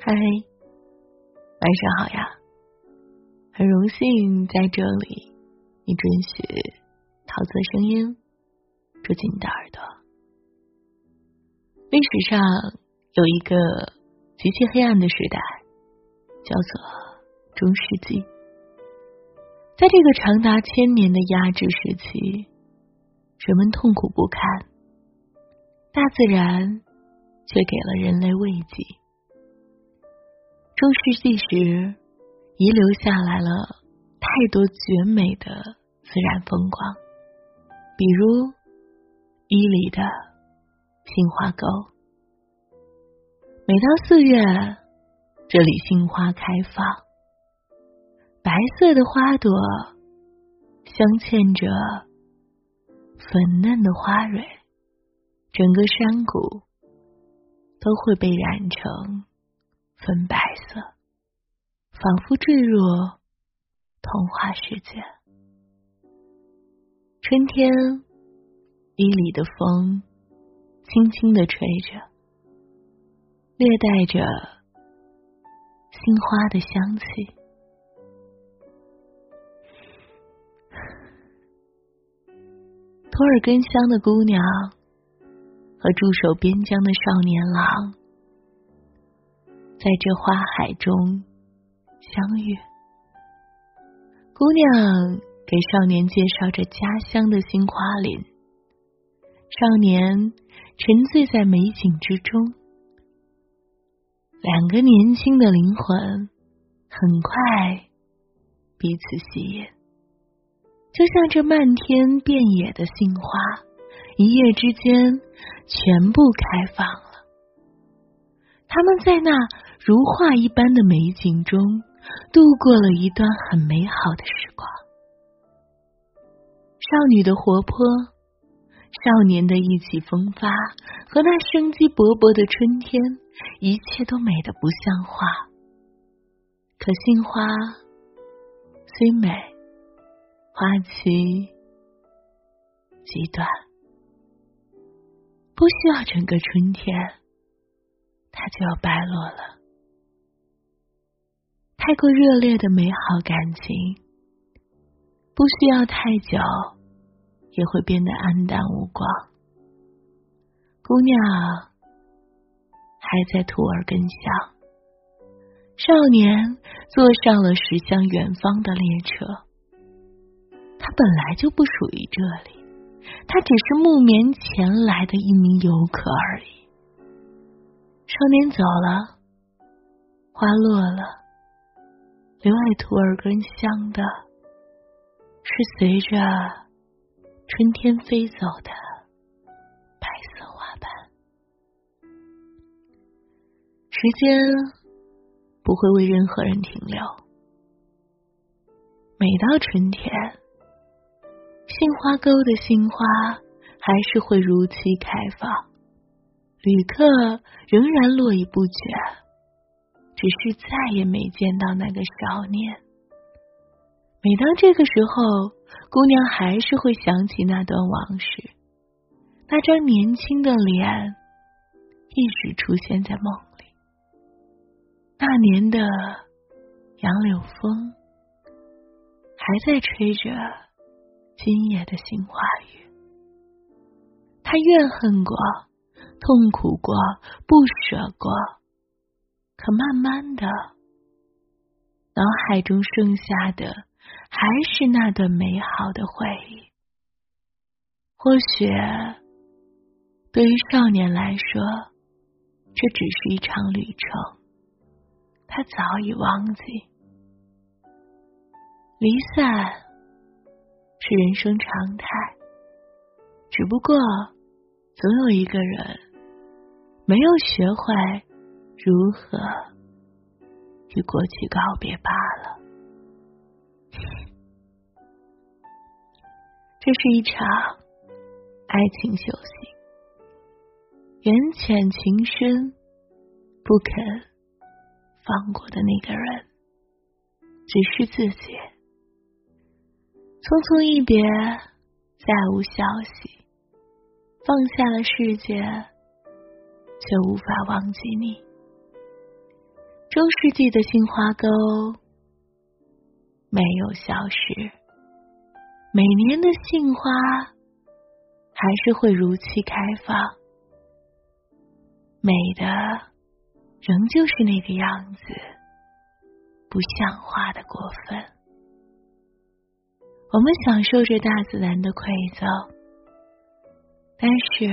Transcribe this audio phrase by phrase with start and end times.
[0.00, 2.38] 嗨，晚上好呀！
[3.52, 5.34] 很荣幸在这里，
[5.84, 6.44] 你准许
[7.26, 8.16] 桃子声音
[9.02, 9.82] 住进你的耳朵。
[11.90, 12.38] 历史上
[13.14, 13.56] 有一个
[14.38, 15.40] 极其黑暗的时代，
[16.44, 16.80] 叫做
[17.56, 18.22] 中世纪。
[19.76, 22.46] 在这个长达千年的压制时期，
[23.38, 24.40] 人们痛苦不堪，
[25.92, 26.82] 大自然
[27.48, 28.84] 却给了人类慰藉。
[30.78, 31.96] 中世纪时
[32.56, 33.48] 遗留下来了
[34.20, 35.50] 太多绝美的
[36.04, 36.94] 自然风光，
[37.96, 38.52] 比如
[39.48, 40.02] 伊犁的
[41.04, 41.66] 杏花沟。
[43.66, 44.40] 每到四月，
[45.48, 46.86] 这里杏花开放。
[48.44, 49.50] 白色的花朵
[50.84, 51.66] 镶嵌着
[53.18, 54.46] 粉嫩的花蕊，
[55.50, 56.62] 整个山谷
[57.80, 59.24] 都会被染成
[59.98, 60.36] 粉白
[60.68, 60.80] 色，
[61.92, 62.78] 仿佛坠入
[64.00, 65.02] 童话世界。
[67.20, 67.70] 春天，
[68.94, 70.02] 伊犁的风
[70.84, 72.00] 轻轻的吹着，
[73.56, 74.20] 略带着
[75.90, 77.04] 杏花的香气。
[83.10, 84.40] 托尔根乡的姑娘
[85.80, 87.94] 和驻守边疆的少年郎，
[89.78, 91.22] 在这花海中
[92.00, 92.58] 相遇。
[94.34, 100.32] 姑娘给少年介绍着家乡的杏花林，少年
[100.76, 102.54] 沉醉在美景之中。
[104.40, 106.28] 两个年轻的灵魂
[106.90, 107.88] 很快
[108.78, 109.64] 彼此吸引。
[110.92, 113.62] 就像这漫天遍野的杏花，
[114.16, 115.20] 一夜之间
[115.66, 117.24] 全部开放了。
[118.68, 119.30] 他们在那
[119.84, 121.58] 如画一般的美景中
[122.32, 124.68] 度过了一段很美好的时光。
[126.78, 127.76] 少女的活泼，
[129.04, 130.50] 少年的意气风发，
[131.08, 133.02] 和那生机勃勃的春天，
[133.60, 135.26] 一切都美得不像话。
[136.78, 137.46] 可杏花
[138.96, 139.28] 虽美。
[140.60, 141.46] 花期
[143.04, 143.46] 极短，
[145.54, 147.12] 不需要整个春天，
[148.32, 149.57] 它就要败落了。
[151.88, 153.96] 太过热烈的美好感情，
[155.34, 156.36] 不需要太久，
[157.52, 159.08] 也会变得黯淡无光。
[160.84, 161.16] 姑娘
[163.00, 164.52] 还在土儿根乡，
[165.78, 166.58] 少年
[166.92, 169.24] 坐上了驶向远方的列车。
[170.78, 172.20] 他本来就不属于这
[172.52, 172.60] 里，
[173.26, 176.68] 他只是木棉前来的一名游客而已。
[178.04, 179.16] 少年走了，
[180.34, 181.24] 花落了，
[182.40, 184.00] 留爱图尔根香的，
[185.42, 186.16] 是随着
[187.48, 188.70] 春天飞走的
[189.98, 190.88] 白色花瓣。
[193.90, 194.38] 时间
[195.64, 197.02] 不会为任何人停留，
[199.18, 200.08] 每到春天。
[201.66, 203.04] 杏花沟的杏花
[203.80, 205.50] 还是会如期开放，
[206.62, 207.04] 旅客
[207.66, 209.27] 仍然络绎不绝，
[210.18, 212.82] 只是再也没见到那个少年。
[214.20, 215.54] 每当这个时候，
[215.88, 218.50] 姑娘还是会想起那段往事，
[219.48, 221.14] 那张年轻的脸
[222.10, 223.64] 一直出现在梦里。
[225.18, 225.78] 那年的
[226.98, 227.94] 杨柳风
[229.36, 230.30] 还在吹着。
[231.40, 232.90] 今夜的杏花雨，
[234.42, 235.36] 他怨恨过，
[236.18, 236.96] 痛苦过，
[237.46, 238.32] 不舍过，
[239.58, 240.46] 可慢慢的，
[242.14, 243.66] 脑海中剩下的
[244.30, 246.72] 还是那段美好的回忆。
[248.16, 248.66] 或许，
[250.32, 251.60] 对于少年来说，
[252.74, 254.40] 这只是一场旅程，
[255.46, 256.62] 他早已忘记
[259.00, 259.84] 离散。
[261.00, 262.06] 是人生常态，
[263.50, 265.98] 只不过总有一个人
[267.06, 268.22] 没有学会
[268.84, 269.38] 如何
[270.88, 272.10] 与过去告别罢
[272.42, 272.58] 了。
[276.80, 277.36] 这是一场
[278.68, 279.52] 爱情修行，
[281.22, 282.72] 缘浅情深，
[283.64, 283.94] 不肯
[285.24, 286.46] 放过的那个人，
[287.66, 288.56] 只是自己。
[290.40, 291.20] 匆匆一别，
[292.16, 293.44] 再无消息。
[294.46, 298.47] 放下了世界，却无法忘记你。
[300.18, 301.46] 中世纪的杏花沟
[303.50, 304.72] 没有消失，
[305.94, 307.02] 每年的杏花
[308.52, 310.34] 还是会如期开放，
[312.20, 312.66] 美的
[313.80, 315.20] 仍旧是那个样子，
[316.68, 318.18] 不像话的过分。
[320.32, 322.48] 我们享受着大自然的馈赠，
[324.18, 324.66] 但是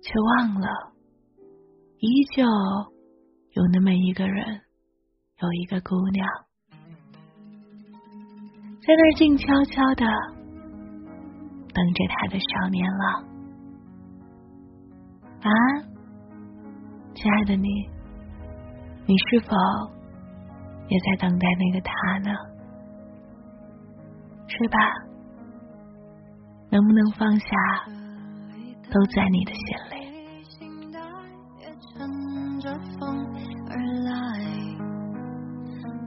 [0.00, 0.68] 却忘了，
[1.98, 2.93] 依旧。
[3.54, 4.62] 有那么一个人，
[5.40, 6.28] 有一个姑娘，
[8.82, 10.04] 在那静悄悄的
[11.72, 13.22] 等着他的少年郎。
[15.42, 15.50] 啊，
[17.14, 17.68] 亲爱的你，
[19.06, 19.54] 你是否
[20.88, 22.34] 也在等待那个他呢？
[24.48, 24.78] 睡吧，
[26.70, 27.46] 能不能放下，
[28.90, 29.62] 都在你的心
[29.93, 29.93] 里。
[33.76, 34.12] 而来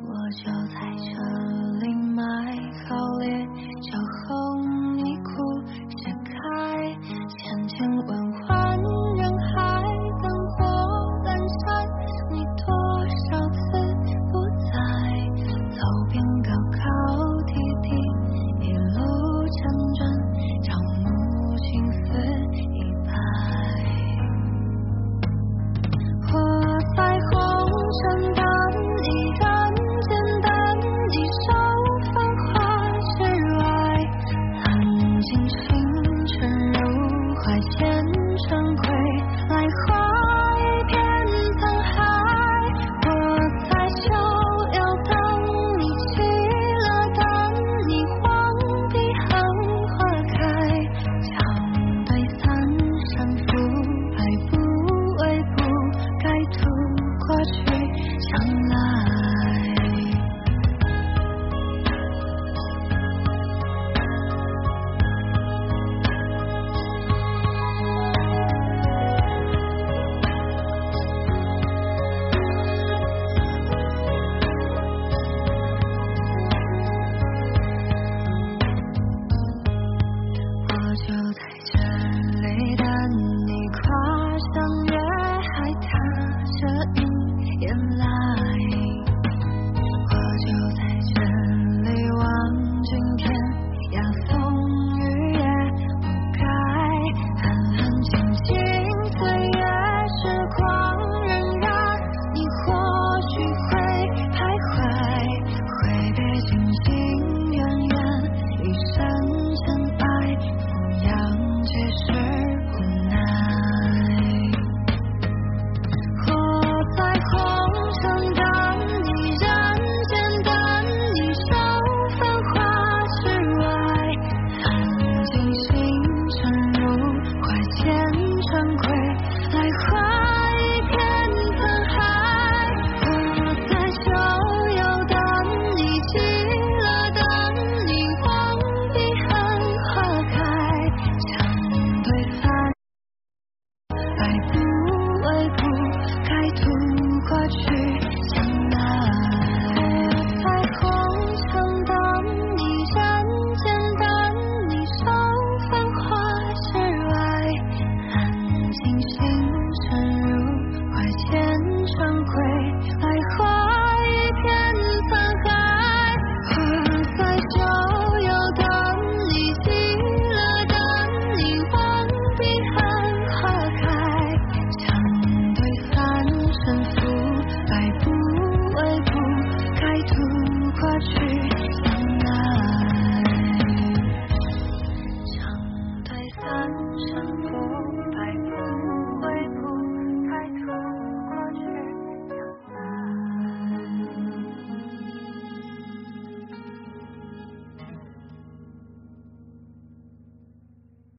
[0.01, 2.23] 我就在这里埋
[2.87, 3.27] 好烈
[3.81, 3.91] 酒